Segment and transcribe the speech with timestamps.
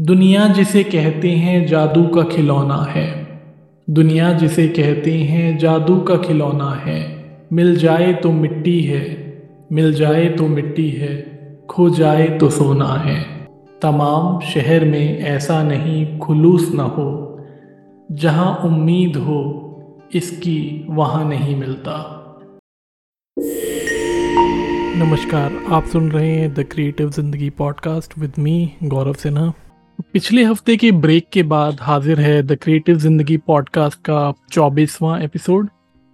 [0.00, 3.08] दुनिया जिसे कहते हैं जादू का खिलौना है।
[3.88, 7.00] दुनिया जिसे कहते हैं जादू का खिलौना है।
[7.52, 9.02] मिल जाए तो मिट्टी है,
[9.72, 11.16] मिल जाए तो मिट्टी है,
[11.70, 13.20] खो जाए तो सोना है।
[13.82, 17.38] तमाम शहर में ऐसा नहीं खुलूस न हो।
[18.12, 19.40] जहाँ उम्मीद हो,
[20.14, 22.02] इसकी वहाँ नहीं मिलता।
[24.96, 29.52] नमस्कार, आप सुन रहे हैं the creative Zindagi podcast with me, Gaurav Sinha.
[30.12, 35.68] पिछले हफ़्ते के ब्रेक के बाद हाजिर है द क्रिएटिव ज़िंदगी पॉडकास्ट का चौबीसवां एपिसोड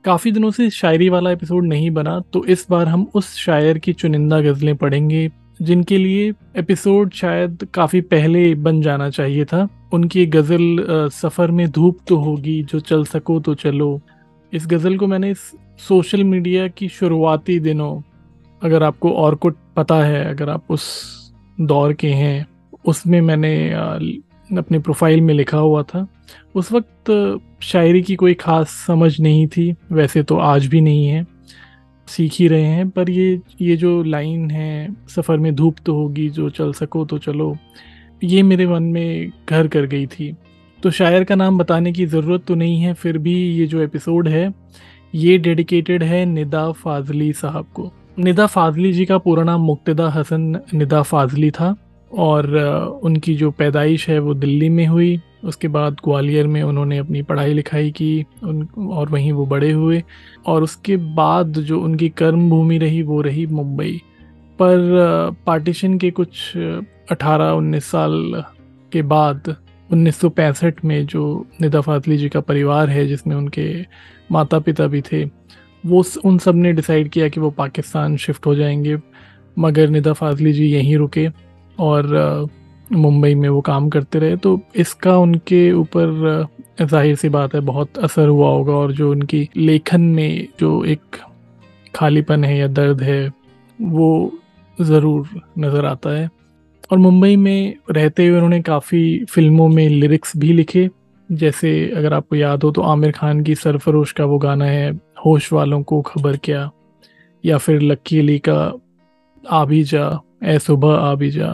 [0.05, 3.93] काफ़ी दिनों से शायरी वाला एपिसोड नहीं बना तो इस बार हम उस शायर की
[3.93, 11.09] चुनिंदा गज़लें पढ़ेंगे, जिनके लिए एपिसोड शायद काफ़ी पहले बन जाना चाहिए था। उनकी गज़ल
[11.12, 14.01] सफ़र में धूप तो होगी, जो चल सको तो चलो।
[14.52, 18.01] इस गज़ल को मैंने सोशल मीडिया की शुरुआती दिनों,
[18.62, 20.84] अगर आपको और कुछ पता है, अगर आप उस
[21.59, 22.46] दौर के हैं
[22.86, 23.54] उसमें मैंने
[24.50, 26.06] अपने प्रोफ़ाइल में लिखा हुआ था।
[26.54, 31.26] उस वक्त, शायरी की कोई ख़ास समझ नहीं थी, वैसे तो आज भी नहीं है।
[32.09, 36.28] सीख ही रहे हैं, पर ये ये जो लाइन है, सफ़र में धूप तो होगी,
[36.30, 37.56] जो चल सको तो चलो,
[38.23, 40.34] ये मेरे मन में घर कर गई थी।
[40.82, 44.28] तो शायर का नाम बताने की ज़रूरत तो नहीं है, फिर भी ये जो एपिसोड
[44.28, 44.52] है,
[45.15, 50.60] ये डेडिकेटेड है निदा फाजली साहब को। निदा फाजली जी का पूरा नाम मुक्तदा हसन
[50.74, 51.74] निदा फाजली था।
[52.12, 52.57] और
[53.02, 57.52] उनकी जो पैदाइश है वो दिल्ली में हुई। उसके बाद ग्वालियर में उन्होंने अपनी पढ़ाई
[57.54, 60.02] लिखाई की, उन, और वहीं वो बड़े हुए।
[60.46, 64.00] और उसके बाद जो उनकी कर्म भूमि रही, वो रही मुंबई।
[64.59, 64.78] पर
[65.47, 66.56] पार्टीशन के कुछ
[67.10, 68.44] 18-19 साल
[68.93, 69.56] के बाद
[69.93, 73.82] 1965 में जो निदा फातली जी का परिवार है, जिसमें उनके
[74.32, 75.25] माता पिता भी थे,
[75.87, 78.99] वो उन सबने डिसाइड किया कि वो पाकिस्तान शिफ्ट हो जाएँगे।
[79.59, 81.46] मगर निदा फाजली जी यहीं रुके।
[81.78, 82.49] और
[82.91, 86.47] मुंबई में वो काम करते रहे तो इसका उनके ऊपर
[86.83, 91.16] ज़ाहिर सी बात है बहुत असर हुआ होगा और जो उनकी लेखन में जो एक
[91.95, 93.33] खालीपन है या दर्द है,
[93.78, 94.33] वो
[94.78, 95.28] ज़रूर
[95.59, 96.28] नज़र आता है।
[96.91, 100.89] और मुंबई में रहते हुए उन्होंने काफ़ी फ़िल्मों में लिरिक्स भी लिखे,
[101.29, 104.93] जैसे अगर आपको याद हो तो आमिर खान की सरफरोश का वो गाना है,
[105.25, 106.71] होश वालों को खबर क्या,
[107.45, 108.73] या फिर लक्की अली का
[109.45, 110.09] आ भी जा।
[110.43, 111.53] ए, सुबह आ भी जा।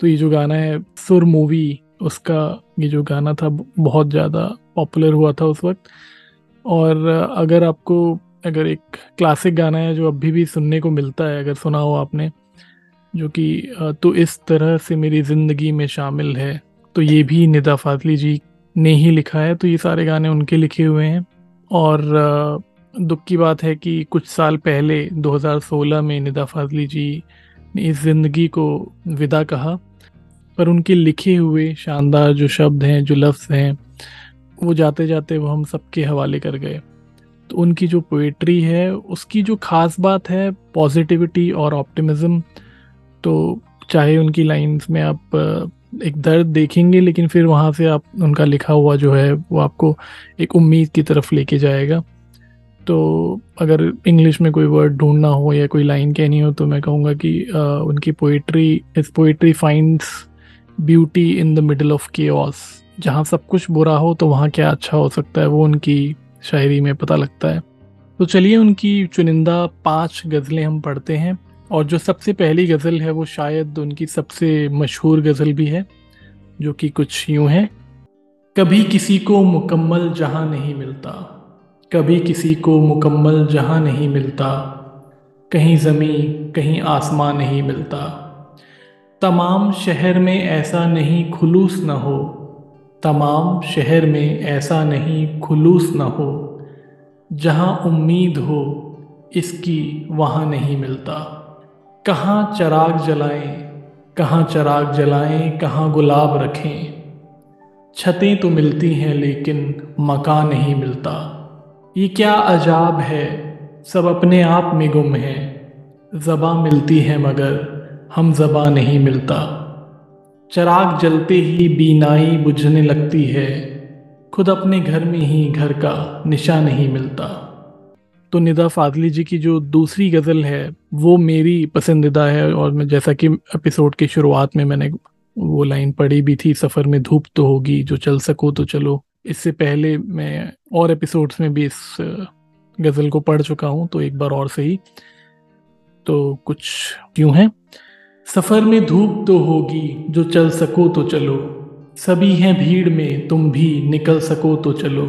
[0.00, 3.48] तो ये जो गाना है, सुर मूवी, उसका ये जो गाना था,
[3.78, 5.88] बहुत ज़्यादा पॉपुलर हुआ था उस वक्त।
[6.64, 11.38] और अगर आपको, अगर एक क्लासिक गाना है जो अभी भी सुनने को मिलता है,
[11.38, 12.30] अगर सुना हो आपने,
[13.14, 13.72] जो कि
[14.02, 16.60] तो इस तरह से मेरी ज़िंदगी में शामिल है
[16.96, 18.40] तो ये भी निदा फातली जी
[18.76, 21.24] ने ही लिखा है। तो ये सारे गाने उनके लिखे हुए हैं।
[21.70, 22.62] और
[22.94, 27.22] दुख की बात है कि कुछ साल पहले 2016 में निदा फाजली जी
[27.76, 29.74] ने इस ज़िंदगी को विदा कहा,
[30.58, 33.78] पर उनके लिखे हुए शानदार जो शब्द हैं, जो लफ्ज़ हैं,
[34.58, 36.80] वो जाते जाते वो हम सबके हवाले कर गए।
[37.50, 42.40] तो उनकी जो पोइट्री है, उसकी जो ख़ास बात है पॉजिटिविटी और ऑप्टिमिज़म
[43.24, 43.60] तो
[43.90, 45.70] चाहे उनकी लाइंस में आप
[46.04, 49.96] एक दर्द देखेंगे, लेकिन फिर वहाँ से आप, उनका लिखा हुआ जो है, वो आपको
[50.40, 52.02] एक उम्मीद की तरफ़ लेके जाएगा।
[52.86, 56.80] तो अगर इंग्लिश में कोई वर्ड ढूंढना हो या कोई लाइन कहनी हो तो मैं
[56.80, 57.42] कहूँगा कि
[57.84, 60.28] उनकी पोइट्री इस poetry finds
[60.80, 62.28] beauty in the middle of के
[63.00, 66.80] जहाँ सब कुछ बुरा हो तो वहाँ क्या अच्छा हो सकता है, वो उनकी शायरी
[66.80, 67.62] में पता लगता है।
[68.18, 71.38] तो चलिए उनकी चुनिंदा पाँच गज़लें हम पढ़ते हैं,
[71.70, 75.86] और जो सबसे पहली गज़ल है, वो शायद उनकी सबसे मशहूर गज़ल भी है,
[76.60, 77.68] जो कि कुछ यूँ है।
[78.56, 81.36] कभी किसी को मुकम्मल जहाँ नहीं मिलता।
[81.92, 84.50] कभी किसी को मुकम्मल जहाँ नहीं मिलता,
[85.52, 88.26] कहीं ज़मीं कहीं आसमां नहीं मिलता।
[89.22, 92.18] तमाम शहर में ऐसा नहीं खुलूस न हो,
[93.02, 96.60] तमाम शहर में ऐसा नहीं खुलूस न हो।
[97.32, 98.96] जहाँ उम्मीद हो,
[99.32, 101.18] इसकी वहाँ नहीं मिलता।
[102.06, 103.82] कहाँ चराग जलाएँ,
[104.16, 107.02] कहाँ चराग जलाएँ, कहाँ गुलाब रखें।
[107.96, 111.36] छतें तो मिलती हैं, लेकिन मकान नहीं मिलता।
[111.96, 113.24] ये क्या अजाब है?
[113.84, 115.60] सब अपने आप में गुम है।
[116.14, 119.36] ज़बा मिलती है मगर हम ज़बा नहीं मिलता।
[120.52, 123.48] चराग जलते ही बीनाई बुझने लगती है।
[124.32, 127.26] खुद अपने घर में ही घर का निशा नहीं मिलता।
[128.32, 132.88] तो निदा फाजली जी की जो दूसरी गज़ल है, वो मेरी पसंदीदा है और मैं
[132.88, 134.90] जैसा कि एपिसोड की शुरुआत में मैंने
[135.38, 139.04] वो लाइन पढ़ी भी थी, सफ़र में धूप तो होगी, जो चल सको तो चलो।
[139.24, 141.96] इससे पहले मैं और एपिसोड्स में भी इस
[142.80, 144.80] गज़ल को पढ़ चुका हूँ तो एक बार और सही
[146.06, 146.72] तो कुछ
[147.16, 147.50] क्यों है?
[148.26, 151.56] सफ़र में धूप तो होगी, जो चल सको तो चलो।
[151.96, 155.06] सभी हैं भीड़ में, तुम भी निकल सको तो चलो।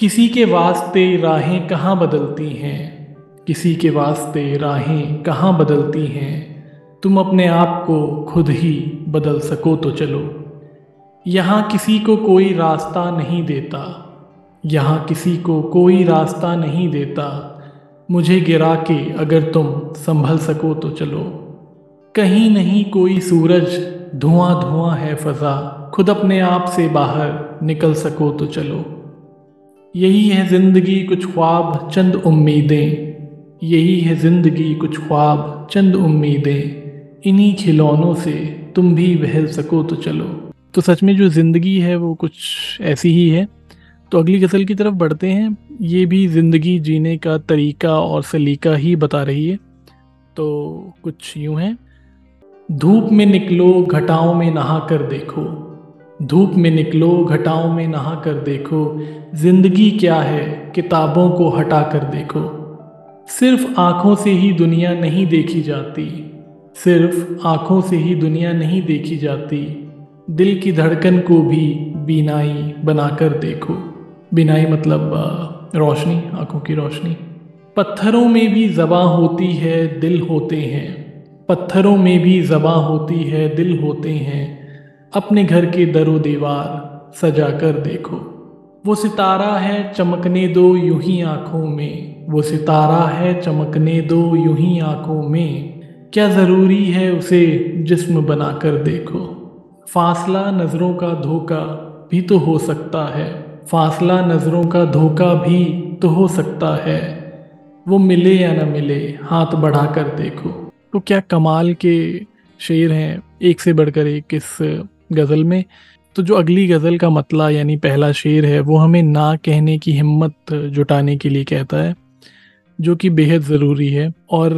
[0.00, 3.16] किसी के वास्ते राहें कहाँ बदलती हैं?
[3.46, 6.64] किसी के वास्ते राहें कहाँ बदलती हैं?
[7.02, 10.47] तुम अपने आप को खुद ही बदल सको तो चलो।
[11.28, 13.80] यहाँ किसी को कोई रास्ता नहीं देता।
[14.64, 17.26] यहाँ किसी को कोई रास्ता नहीं देता।
[18.10, 21.24] मुझे गिरा के अगर तुम संभल सको तो चलो।
[22.14, 23.78] कहीं नहीं कोई सूरज,
[24.16, 25.56] धुआँ धुआँ है फजा।
[25.94, 28.84] खुद अपने आप से बाहर निकल सको तो चलो।
[29.94, 32.86] यही है ज़िंदगी कुछ ख्वाब, चंद उम्मीदें।
[33.62, 38.32] यही है ज़िंदगी कुछ ख्वाब, चंद उम्मीदें। इन्हीं खिलौनों से
[38.76, 42.32] तुम भी बहल सको तो चलो। तो सच में जो ज़िंदगी है वो कुछ
[42.80, 43.48] ऐसी ही है।
[44.12, 48.74] तो अगली गज़ल की तरफ़ बढ़ते हैं। ये भी ज़िंदगी जीने का तरीका और सलीका
[48.74, 49.56] ही बता रही है।
[50.36, 51.78] तो कुछ यूँ है।
[52.72, 55.64] धूप में निकलो, घटाओं में नहा कर देखो।
[56.22, 59.00] धूप में निकलो, घटाओं में नहा कर देखो।
[59.34, 62.40] ज़िंदगी क्या है, किताबों को हटा कर देखो।
[63.28, 66.30] सिर्फ़ आँखों से ही दुनिया नहीं देखी जाती।
[66.74, 69.87] सिर्फ़ आँखों से ही दुनिया नहीं देखी जाती।
[70.30, 73.74] दिल की धड़कन को भी बीनाई बनाकर देखो।
[74.34, 75.12] बिनाई मतलब
[75.74, 77.16] रोशनी, आँखों की रोशनी।
[77.76, 81.08] पत्थरों में भी जबा होती है, दिल होते हैं।
[81.48, 84.68] पत्थरों में भी जबा होती है, दिल होते हैं।
[85.14, 88.34] अपने घर के दरो दीवार सजा कर देखो।
[88.86, 94.56] वो सितारा है, चमकने दो यूँ ही आँखों में। वो सितारा है, चमकने दो यूँ
[94.56, 95.80] ही आँखों में।
[96.12, 99.34] क्या ज़रूरी है उसे जिस्म बनाकर देखो।
[99.94, 101.60] फासला नज़रों का धोखा
[102.10, 105.64] भी तो हो सकता है। फासला नज़रों का धोखा भी
[106.02, 107.00] तो हो सकता है।
[107.88, 112.20] वो मिले या ना मिले, हाथ बढ़ा कर देखो। तो क्या कमाल के
[112.60, 114.58] शेर हैं एक से बढ़कर एक इस
[115.12, 115.64] गज़ल में।
[116.16, 119.92] तो जो अगली गज़ल का मतला यानी पहला शेर है, वो हमें ना कहने की
[119.92, 121.94] हिम्मत जुटाने के लिए कहता है।
[122.80, 124.52] जो कि बेहद ज़रूरी है। और,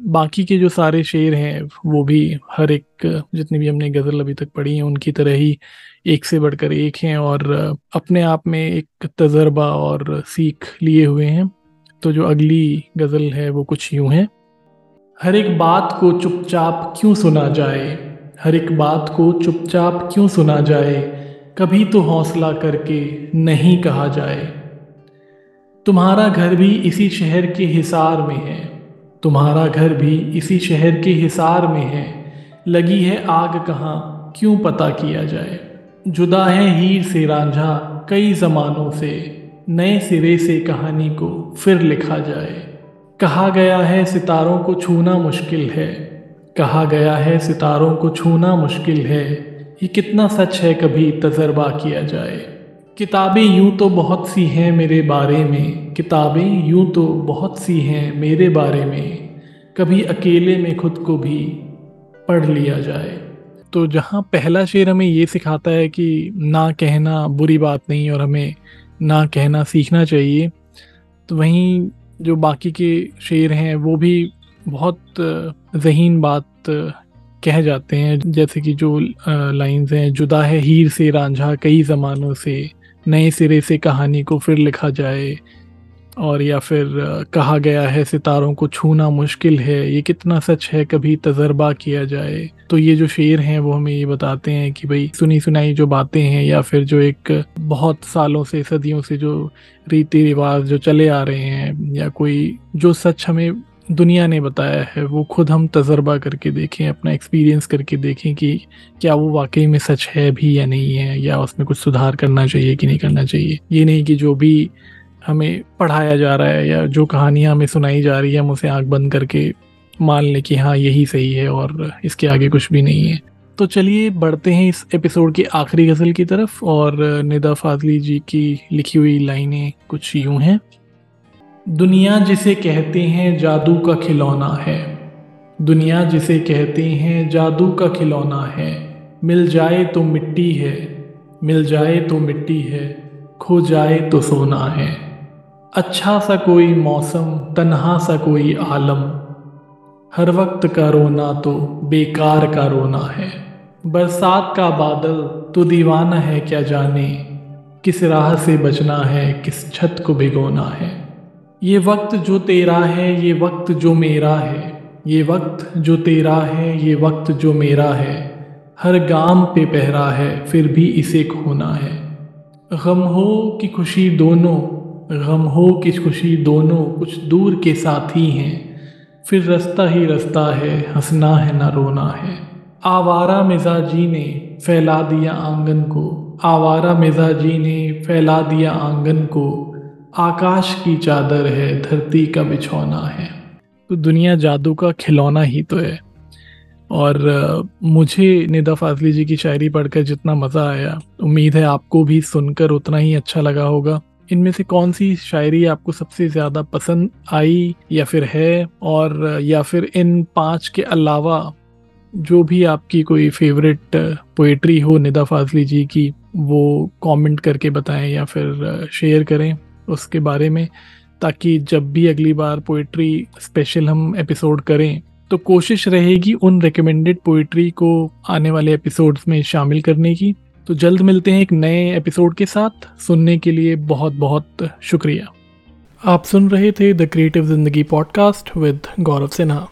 [0.00, 4.34] बाकी के जो सारे शेर हैं, वो भी हर एक, जितनी भी हमने गज़ल अभी
[4.34, 5.58] तक पढ़ी हैं, उनकी तरह ही
[6.06, 7.52] एक से बढ़कर एक हैं और,
[7.94, 8.86] अपने आप में एक
[9.18, 11.50] तजर्बा और सीख लिए हुए हैं।
[12.02, 14.28] तो जो अगली गज़ल है, वो कुछ यूँ है।
[15.22, 18.12] हर एक बात को चुपचाप क्यों सुना जाए?
[18.42, 21.22] हर एक बात को चुपचाप क्यों सुना जाए?
[21.58, 24.61] कभी तो हौसला करके नहीं कहा जाए।
[25.86, 28.82] तुम्हारा घर भी इसी शहर के हिसार में है।
[29.22, 32.32] तुम्हारा घर भी इसी शहर के हिसार में है।
[32.68, 35.60] लगी है आग कहाँ, क्यों पता किया जाए?
[36.08, 42.18] जुदा है हीर से रांझा कई ज़मानों से। नए सिरे से कहानी को फिर लिखा
[42.18, 42.78] जाए।
[43.20, 45.92] कहा गया है सितारों को छूना मुश्किल है।
[46.56, 49.32] कहा गया है सितारों को छूना मुश्किल है।
[49.82, 52.61] ये कितना सच है कभी तजर्बा किया जाए।
[52.96, 58.14] किताबें यूँ तो बहुत सी हैं मेरे बारे में, किताबें यूँ तो बहुत सी हैं
[58.16, 59.40] मेरे बारे में,
[59.76, 61.38] कभी अकेले में खुद को भी
[62.28, 63.10] पढ़ लिया जाए।
[63.72, 68.22] तो जहाँ पहला शेर हमें ये सिखाता है कि ना कहना बुरी बात नहीं और
[68.22, 68.54] हमें
[69.02, 70.50] ना कहना सीखना चाहिए
[71.28, 71.88] तो वहीं
[72.20, 74.30] जो बाकी के शेर हैं वो भी
[74.68, 75.00] बहुत
[75.76, 76.46] जहीन बात
[77.42, 82.34] कह जाते हैं, जैसे कि जो लाइंस हैं, जुदा है हीर से रांझा कई ज़मानों
[82.34, 82.54] से
[83.08, 85.36] नए सिरे से कहानी को फिर लिखा जाए
[86.18, 86.86] और या फिर
[87.32, 92.04] कहा गया है सितारों को छूना मुश्किल है, ये कितना सच है कभी तजर्बा किया
[92.04, 95.72] जाए। तो ये जो शेर हैं वो हमें ये बताते हैं कि भाई, सुनी सुनाई
[95.74, 99.50] जो बातें हैं या फिर जो एक बहुत सालों से, सदियों से जो
[99.86, 104.82] रीति रिवाज जो चले आ रहे हैं या कोई जो सच हमें दुनिया ने बताया
[104.82, 108.60] है, वो खुद हम तजर्बा करके देखें, अपना एक्सपीरियंस करके देखें कि
[109.00, 112.46] क्या वो वाकई में सच है भी या नहीं है, या उसमें कुछ सुधार करना
[112.46, 114.70] चाहिए कि नहीं करना चाहिए। ये नहीं कि जो भी
[115.26, 118.68] हमें पढ़ाया जा रहा है या जो कहानियाँ हमें सुनाई जा रही है, हम उसे
[118.68, 119.52] आँख बंद करके
[120.02, 123.20] मान लें कि हाँ यही सही है और इसके आगे कुछ भी नहीं है।
[123.58, 128.18] तो चलिए, बढ़ते हैं इस एपिसोड की आखिरी गज़ल की तरफ़ और निदा फाजली जी
[128.18, 130.60] की लिखी हुई लाइनें कुछ यूँ हैं।
[131.68, 135.10] दुनिया जिसे कहते हैं जादू का खिलौना है।
[135.62, 141.04] दुनिया जिसे कहते हैं जादू का खिलौना है। मिल जाए तो मिट्टी है,
[141.44, 144.96] मिल जाए तो मिट्टी है, खो जाए तो सोना है।
[145.74, 149.20] अच्छा सा कोई मौसम, तन्हा सा कोई आलम।
[150.16, 151.54] हर वक्त का रोना तो
[151.84, 153.30] बेकार का रोना है।
[153.86, 155.22] बरसात का बादल
[155.54, 157.26] तो दीवाना है क्या जाने।
[157.84, 161.01] किस राह से बचना है, किस छत को भिगोना है।
[161.64, 166.88] ये वक्त जो तेरा है, ये वक्त जो मेरा है, ये वक्त जो तेरा है,
[166.88, 168.46] ये वक्त जो मेरा है,
[168.82, 172.18] हर गाम पे पहरा है, फिर भी इसे खोना है।
[172.72, 174.56] गम हो कि खुशी दोनों,
[175.26, 178.80] गम हो कि खुशी दोनों कुछ दूर के साथी हैं,
[179.26, 182.38] फिर रास्ता ही रास्ता है, हंसना है ना रोना है।
[182.84, 189.68] आवारा मिजाजी ने फैला दिया आँगन को, आवारा मिजाजी ने फैला दिया आँगन को
[190.14, 193.28] आकाश की चादर है, धरती का बिछौना है।
[193.90, 195.98] तो दुनिया जादू का खिलौना ही तो है।
[196.90, 202.20] और मुझे निदा फाजली जी की शायरी पढ़कर जितना मज़ा आया, उम्मीद है आपको भी
[202.22, 204.00] सुनकर उतना ही अच्छा लगा होगा।
[204.32, 208.66] इनमें से कौन सी शायरी आपको सबसे ज़्यादा पसंद आई या फिर है?
[208.82, 211.52] और, या फिर इन पाँच के अलावा
[212.14, 213.96] जो भी आपकी कोई फेवरेट
[214.36, 219.56] पोइट्री हो निदा फाजली जी की, वो कमेंट करके बताएँ या फिर शेयर करें।
[219.92, 220.66] उसके बारे में,
[221.22, 227.18] ताकि जब भी अगली बार पोइट्री स्पेशल हम एपिसोड करें तो कोशिश रहेगी उन रिकमेंडेड
[227.24, 227.90] पोइट्री को
[228.28, 230.34] आने वाले एपिसोड्स में शामिल करने की।
[230.66, 235.32] तो जल्द मिलते हैं एक नए एपिसोड के साथ। सुनने के लिए बहुत बहुत शुक्रिया।
[236.02, 239.68] आप सुन रहे थे the creative Zindagi podcast with Gaurav Sinha.